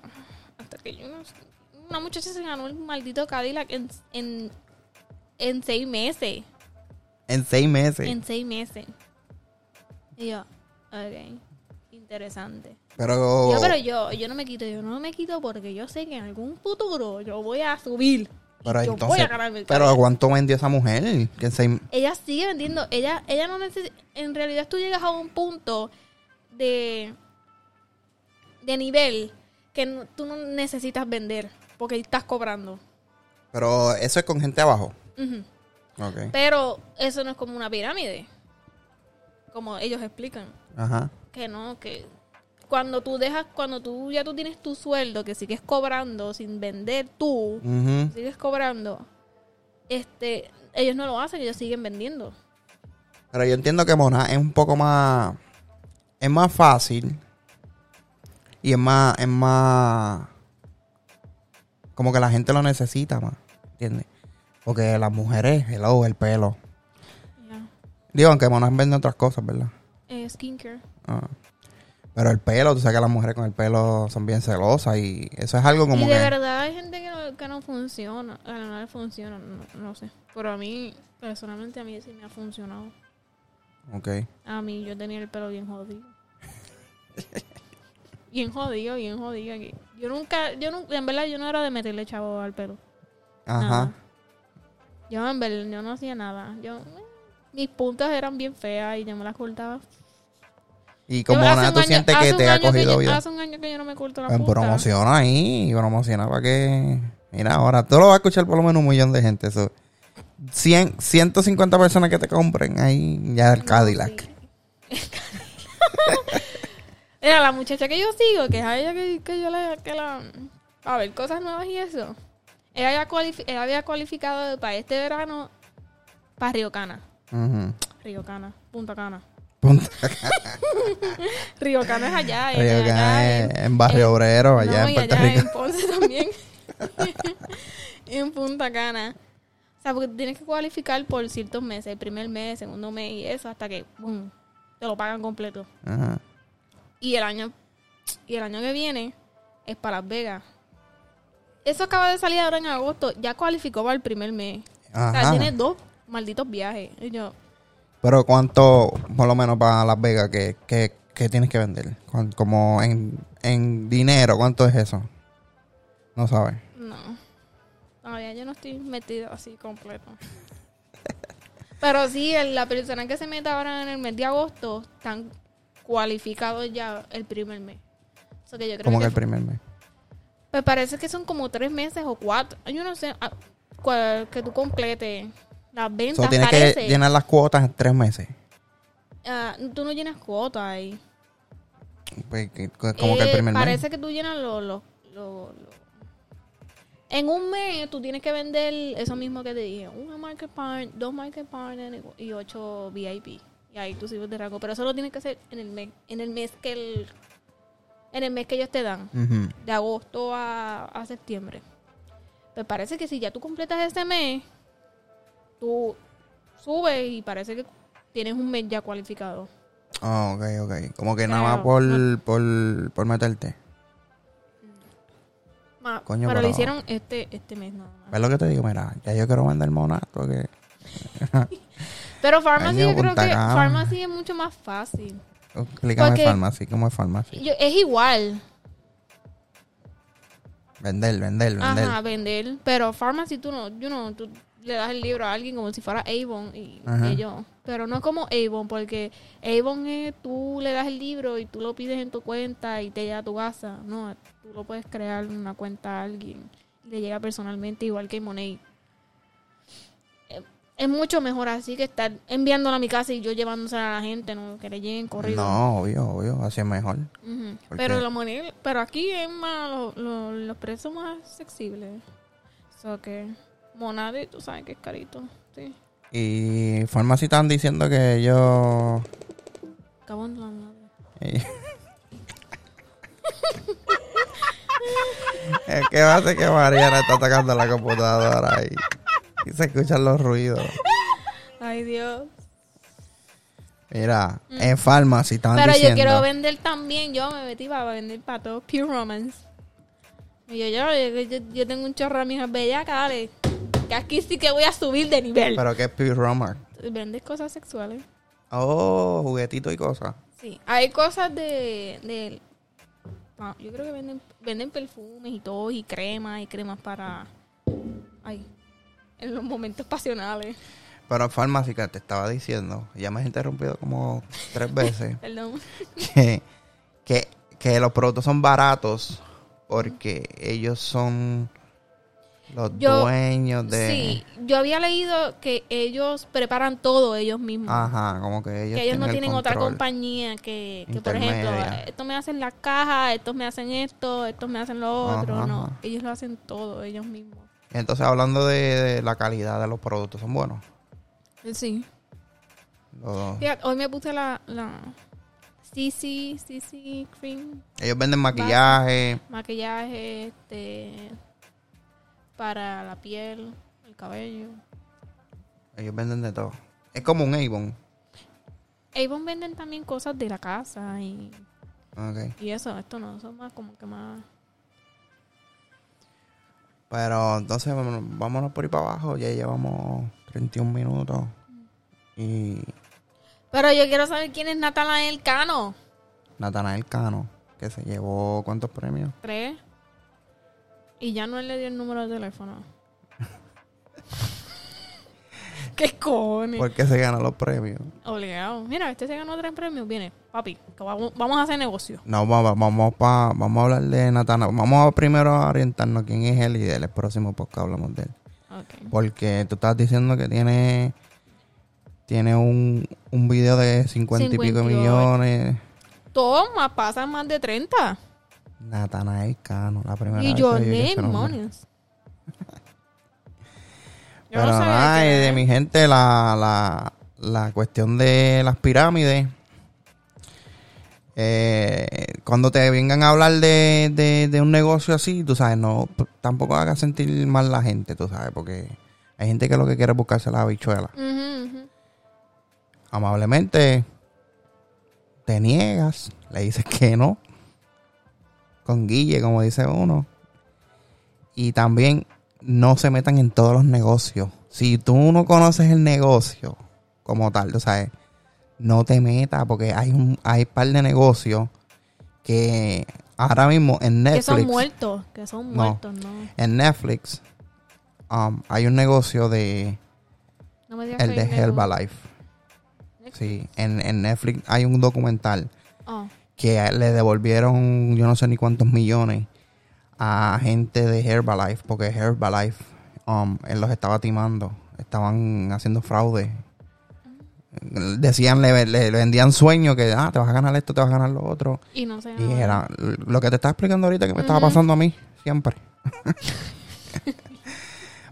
[0.59, 1.33] hasta que yo no sé.
[1.89, 4.51] una muchacha se ganó el maldito Cadillac en, en,
[5.37, 6.43] en seis meses.
[7.27, 8.07] En seis meses.
[8.07, 8.85] En seis meses.
[10.17, 10.41] Y yo,
[10.91, 11.39] ok,
[11.91, 12.75] interesante.
[12.95, 16.05] Pero, Yo, pero yo, yo no me quito, yo no me quito porque yo sé
[16.05, 18.29] que en algún futuro yo voy a subir.
[18.63, 19.95] pero yo entonces, voy a ganarme el pero.
[19.95, 21.27] ¿cuánto vendió esa mujer?
[21.39, 22.85] Que seis- ella sigue vendiendo.
[22.91, 23.95] Ella, ella no necesita.
[24.13, 25.89] En realidad, tú llegas a un punto
[26.51, 27.13] de.
[28.61, 29.31] de nivel
[29.73, 32.79] que no- tú no necesitas vender porque estás cobrando.
[33.51, 34.93] pero eso es con gente abajo.
[35.17, 35.43] Ujú.
[35.99, 36.29] Ok.
[36.31, 38.27] Pero eso no es como una pirámide.
[39.51, 40.45] Como ellos explican.
[40.75, 41.09] Ajá.
[41.31, 42.05] Que no, que
[42.67, 47.07] cuando tú dejas, cuando tú ya tú tienes tu sueldo, que sigues cobrando sin vender
[47.17, 47.61] tú,
[48.13, 49.05] sigues cobrando,
[49.89, 52.33] este, ellos no lo hacen, ellos siguen vendiendo.
[53.31, 55.35] Pero yo entiendo que Mona es un poco más.
[56.19, 57.19] Es más fácil.
[58.61, 59.17] Y es más.
[59.17, 60.27] Es más.
[61.95, 63.33] Como que la gente lo necesita más.
[63.71, 64.05] ¿Entiendes?
[64.63, 66.57] Porque las mujeres, hello, el pelo.
[67.49, 67.67] Ya.
[68.13, 69.67] Digo, aunque Mona vende otras cosas, ¿verdad?
[70.07, 70.79] Eh, skincare.
[71.07, 71.27] Ah.
[72.13, 75.29] Pero el pelo, tú sabes que las mujeres con el pelo son bien celosas y
[75.35, 76.19] eso es algo como y de que.
[76.19, 80.11] verdad hay gente que no, que no funciona, a no le funciona, no, no sé.
[80.35, 82.85] Pero a mí, personalmente a mí sí me ha funcionado.
[83.91, 84.09] Ok.
[84.45, 86.01] A mí yo tenía el pelo bien jodido.
[88.31, 89.73] bien jodido, bien jodido aquí.
[89.99, 92.77] Yo nunca, yo nunca, en verdad yo no era de meterle chavo al pelo.
[93.47, 93.61] Ajá.
[93.61, 93.93] Nada.
[95.13, 96.55] Yo en verdad, yo no hacía nada.
[96.63, 96.79] Yo,
[97.53, 99.79] mis puntas eran bien feas y yo me las cortaba.
[101.07, 103.17] Y como nada, tú año- sientes que te ha cogido vida.
[103.17, 104.53] Hace un año que yo no me corto la Pues punta.
[104.53, 106.99] promociona ahí, promociona para que...
[107.31, 109.47] Mira, ahora tú lo vas a escuchar por lo menos un millón de gente.
[109.47, 109.71] Eso.
[110.51, 114.23] 100, 150 personas que te compren ahí ya el No, Cadillac.
[114.89, 114.89] sí.
[117.21, 119.77] Era la muchacha que yo sigo, que es a ella que, que yo le...
[119.83, 120.19] Que la,
[120.83, 122.15] a ver, cosas nuevas y eso.
[122.75, 125.49] Ella había, cualifi- ella había cualificado para este verano
[126.37, 126.99] para Río Cana.
[128.03, 129.21] Río Cana, Punta Cana.
[129.59, 129.87] Punta
[131.59, 132.51] Río Cana es allá.
[132.51, 135.39] es Río allá Cana es en Barrio Obrero, allá no, en Puerto allá Rico.
[135.39, 136.27] en Ponce también.
[138.07, 139.15] en Punta Cana.
[139.79, 141.87] O sea, porque tienes que cualificar por ciertos meses.
[141.87, 144.31] El primer mes, segundo mes y eso, hasta que boom,
[144.79, 145.65] te lo pagan completo.
[145.85, 146.17] Ajá.
[146.99, 147.51] Y el año
[148.27, 149.13] y el año que viene
[149.65, 150.43] es para Las Vegas.
[151.65, 153.11] Eso acaba de salir ahora en agosto.
[153.21, 154.63] Ya cualificó para el primer mes.
[154.89, 155.31] O sea, Ajá.
[155.31, 156.91] tiene dos malditos viajes.
[157.01, 157.33] Y yo,
[158.01, 161.95] Pero ¿cuánto, por lo menos para Las Vegas, que, que, que tienes que vender?
[162.35, 165.01] Como en, en dinero, ¿cuánto es eso?
[166.15, 166.55] No sabes.
[166.77, 166.95] no.
[168.03, 170.11] Todavía yo no estoy metido así completo.
[171.79, 175.29] Pero sí, el- la persona que se meta ahora en el mes de agosto están
[175.83, 177.77] cualificados ya el primer mes.
[178.45, 179.59] O sea, que yo creo Como que que el primer mes.
[180.53, 182.59] Pues parece que son como tres meses o cuatro.
[182.67, 183.15] Yo no sé.
[183.19, 183.31] ah,
[183.81, 185.25] cual- que tú completes
[185.71, 186.23] las ventas.
[186.23, 186.81] So, tienes parece.
[186.81, 188.27] que llenar las cuotas en tres meses.
[189.25, 190.99] Ah, tú no llenas cuotas ahí.
[192.29, 193.59] Pues, como que el Eh, primer mes.
[193.63, 194.61] Parece que tú llenas los...
[194.61, 194.83] los-
[195.15, 195.49] los-
[197.09, 199.89] En un mes tú tienes que vender eso mismo que te dije.
[199.89, 203.39] Una market partner, dos market partners y ocho VIP.
[203.73, 204.59] Y ahí tú sirves de rango.
[204.59, 207.07] Pero eso lo tienes que hacer en el mes, en el mes que el,
[208.13, 209.09] en el mes que ellos te dan.
[209.13, 209.49] Ujú.
[209.65, 211.61] de agosto a, a septiembre.
[212.55, 214.43] Me parece que si ya tú completas ese mes,
[215.59, 215.95] tú
[216.63, 217.65] subes y parece que
[218.13, 219.47] tienes un mes ya cualificado.
[220.01, 220.95] Ah, ok, ok.
[220.95, 221.83] Como que nada más por,
[222.21, 223.55] por, por meterte.
[225.81, 228.11] Ma- Coño, pero pero- lo hicieron este este mes nada más.
[228.11, 228.63] ¿Ves lo que te digo?
[228.63, 230.47] Mira, ya yo quiero vender monato que...
[232.21, 233.29] Pero Pharmacy yo creo que.
[233.33, 235.19] Pharmacy es mucho más fácil.
[235.55, 237.39] Explícame Porque- farmacia, ¿cómo es farmacia?
[237.41, 238.41] Yo- es igual,
[240.79, 241.83] Vender, vender, vender.
[241.85, 244.29] ajá, vender, pero Pharmacy tú no, you know, tú
[244.63, 247.09] le das el libro a alguien como si fuera Avon y Ajá.
[247.09, 249.11] ellos, pero no es como Avon porque
[249.41, 252.89] Avon es tú le das el libro y tú lo pides en tu cuenta y
[252.89, 256.49] te llega a tu casa, no, tú lo puedes crear una cuenta a alguien
[256.85, 258.59] y le llega personalmente igual que Money.
[260.83, 264.05] Es mucho mejor así que estar enviándola a mi casa y yo llevándosela a la
[264.05, 265.41] gente, no que le lleguen corrido.
[265.41, 266.97] No, obvio, obvio, así es mejor.
[267.23, 267.57] Ujú.
[267.69, 272.01] ¿Por Pero moneda, pero aquí es más lo- lo- los precios más accesibles.
[272.81, 273.27] So que
[273.75, 275.23] Monade, tú sabes que es carito.
[275.55, 275.73] Sí.
[276.11, 279.01] Y farmacia están diciendo que ellos...
[280.03, 281.47] Acabando la madre.
[285.67, 288.75] es que va a ser que Mariana está atacando la computadora y
[289.55, 290.61] se escuchan los ruidos.
[291.59, 292.23] Ay, Dios.
[293.89, 295.55] Mira, en farmacia están Mm.
[295.57, 295.89] Pero diciendo...
[295.97, 297.13] yo quiero vender también.
[297.13, 299.37] Yo me metí para vender para todo Pure Romance.
[300.47, 303.29] Y yo, yo, yo, yo- tengo un chorro de amigas bellacas, dale.
[303.87, 305.55] Que aquí sí que voy a subir de nivel.
[305.55, 306.57] Pero ¿qué es Pure Romar?
[306.91, 308.01] Vendes cosas sexuales.
[308.49, 310.15] Oh, juguetitos y cosas.
[310.41, 311.99] Sí, hay cosas de...
[312.03, 312.41] de
[313.39, 317.25] ah, yo creo que venden, venden perfumes y todo, y cremas, y cremas para...
[318.23, 318.45] Ay,
[319.23, 320.55] en los momentos pasionales.
[321.09, 325.59] Pero farmacéutica te estaba diciendo, ya me has interrumpido como tres veces, Perdón.
[326.15, 326.41] que,
[327.05, 327.27] que,
[327.59, 329.21] que los productos son baratos
[329.67, 331.49] porque ellos son
[332.55, 333.87] los Yo- dueños de...
[333.89, 337.69] Sí, yo había leído que ellos preparan todo ellos mismos.
[337.69, 341.51] Ajá, como que ellos, que ellos no tienen otra compañía que, que por ejemplo,
[341.87, 345.35] estos me hacen las cajas, estos me hacen esto, estos me hacen lo otro.
[345.35, 345.79] Ajá, no, ajá.
[345.83, 347.42] ellos lo hacen todo ellos mismos.
[347.73, 350.63] Entonces, hablando de, de la calidad de los productos, son buenos.
[351.53, 351.83] Sí.
[353.01, 354.69] Los- Fíjate, hoy me puse la, la
[355.73, 361.11] CC, CC Cream, ellos venden maquillaje, maquillaje, este,
[362.37, 363.53] para la piel,
[363.87, 364.49] el cabello.
[365.75, 366.51] ellos venden de todo.
[366.93, 367.75] Es como un Avon.
[368.95, 371.31] Avon venden también cosas de la casa y,
[371.97, 372.39] Ok.
[372.39, 374.21] y eso, esto no, son más como que más...
[376.93, 379.17] Pero entonces vámonos, por ahí para abajo.
[379.17, 381.23] Ya llevamos 31 minutos.
[382.15, 382.59] Y
[383.49, 385.73] Pero yo quiero saber quién es Natanael Cano.
[386.37, 387.27] Natanael Cano,
[387.59, 389.09] que se llevó ¿cuántos premios?
[389.23, 389.57] Tres.
[390.99, 392.57] Y ya no le dio el número de teléfono.
[395.75, 396.59] ¿Qué cojones?
[396.59, 397.79] ¿Por qué se ganó los premios?
[398.05, 398.63] Obligado.
[398.65, 399.87] Mira, este se ganó tres premios.
[399.87, 401.99] Viene, papi, que vamos, vamos a hacer negocio.
[402.05, 404.55] No, vamos, vamos, pa, vamos a hablar de Natanael.
[404.55, 408.11] Vamos a primero a orientarnos quién es él y del próximo podcast hablamos de él.
[408.51, 408.89] Ok.
[408.91, 410.93] Porque tú estás diciendo que tiene
[412.05, 414.65] tiene un, un video de 50 y pico 58.
[414.77, 415.57] millones.
[416.11, 417.97] Toma, pasan más de 30.
[418.59, 421.01] Natanael Cano, la primera Y vez ese nombre.
[421.01, 421.67] demonios.
[424.33, 428.57] Yo Pero no sabía nada, que de mi gente, la, la, la cuestión de las
[428.57, 429.27] pirámides.
[431.15, 431.87] eh,
[432.23, 435.87] cuando te vengan a hablar de, de, de un negocio así, tú sabes, no,
[436.21, 438.67] tampoco hagas sentir mal la gente, tú sabes, porque
[439.19, 440.89] hay gente que lo que quiere es buscarse la habichuela.
[442.89, 443.85] Amablemente
[445.25, 447.17] te niegas, le dices que no,
[448.63, 450.05] con Guille, como dice uno.
[451.35, 452.05] Y también
[452.45, 454.29] no se metan en todos los negocios.
[454.49, 456.57] Si tú no conoces el negocio
[457.03, 457.89] como tal, tú sabes,
[458.59, 461.49] no te metas porque hay un hay par de negocios
[462.23, 462.85] que
[463.17, 465.05] ahora mismo en Que Netflix son muertos.
[465.13, 466.09] Que son muertos, no.
[466.37, 467.21] en Netflix
[468.09, 469.77] um, hay un negocio de
[470.69, 471.95] No me digas el que de Herbalife.
[473.11, 475.49] Sí, en, en Netflix hay un documental
[475.85, 479.27] Oh, que le devolvieron yo no sé ni cuántos millones
[480.05, 482.61] a gente de Herbalife porque Herbalife
[483.05, 484.51] um, él los estaba timando.
[484.77, 486.29] Estaban haciendo fraude.
[487.61, 490.89] Decían le, le- le vendían sueños que ah te vas a ganar esto te vas
[490.89, 492.11] a ganar lo otro y no sé.
[492.17, 492.67] y era
[493.05, 495.55] lo que te estaba explicando ahorita que me estaba pasando a mí siempre.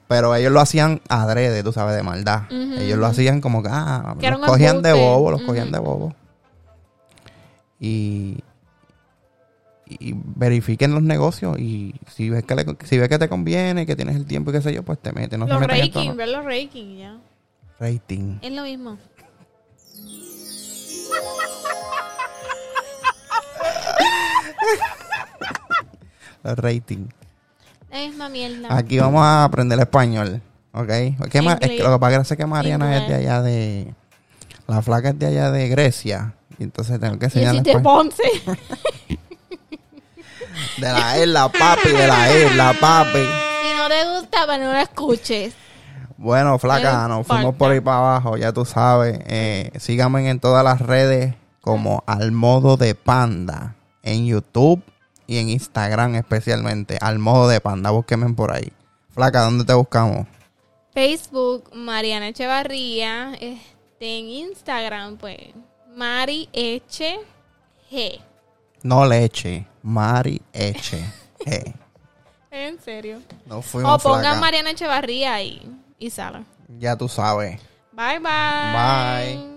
[0.07, 2.43] Pero ellos lo hacían adrede tú sabes de maldad.
[2.51, 6.13] Ellos lo hacían como que ah Que los cogían de bobo los cogían de bobo
[7.79, 8.43] y
[9.99, 13.95] y verifiquen los negocios y si ves que le- si ves que te conviene que
[13.95, 16.15] tienes el tiempo y qué sé yo pues te metes no los ¿no?
[16.15, 17.17] ver los raking, ya.
[17.79, 18.97] rating Es lo mismo.
[26.43, 27.07] los rating
[27.91, 28.75] Es misma mierda.
[28.75, 30.41] Aquí vamos a aprender español,
[30.73, 30.89] ¿ok?
[31.29, 31.57] ¿Qué más?
[31.61, 33.93] Es que lo que pasa es que Mariana es de allá de...
[34.67, 36.33] La flaca es de allá de Grecia.
[36.57, 37.79] Y entonces tengo que y enseñarle si te.
[37.79, 38.23] Ponce.
[40.77, 43.19] De la isla, papi, de la isla, papi.
[43.19, 45.53] si no te gusta, pues no lo escuches.
[46.17, 49.19] Bueno, flaca, No nos fuimos por ahí para abajo, ya tú sabes.
[49.25, 53.75] Eh, síganme en todas las redes como al modo de panda.
[54.03, 54.83] En YouTube
[55.27, 56.97] y en Instagram especialmente.
[57.01, 58.71] Al modo de panda, búsquenme por ahí.
[59.13, 60.27] Flaca, ¿dónde te buscamos?
[60.93, 63.33] Facebook, Mariana Echevarría.
[63.39, 65.37] Este, en Instagram, pues,
[65.95, 67.19] Mari Eche
[67.91, 68.19] G.
[68.83, 71.03] No leche, Mari Eche.
[72.51, 73.19] En serio.
[73.61, 74.39] Fuimos, O pongan flaca.
[74.39, 75.61] Mariana Echevarría y,
[75.97, 76.43] y sala.
[76.79, 77.59] Ya tú sabes.
[77.93, 79.37] Bye bye.
[79.37, 79.50] Bye.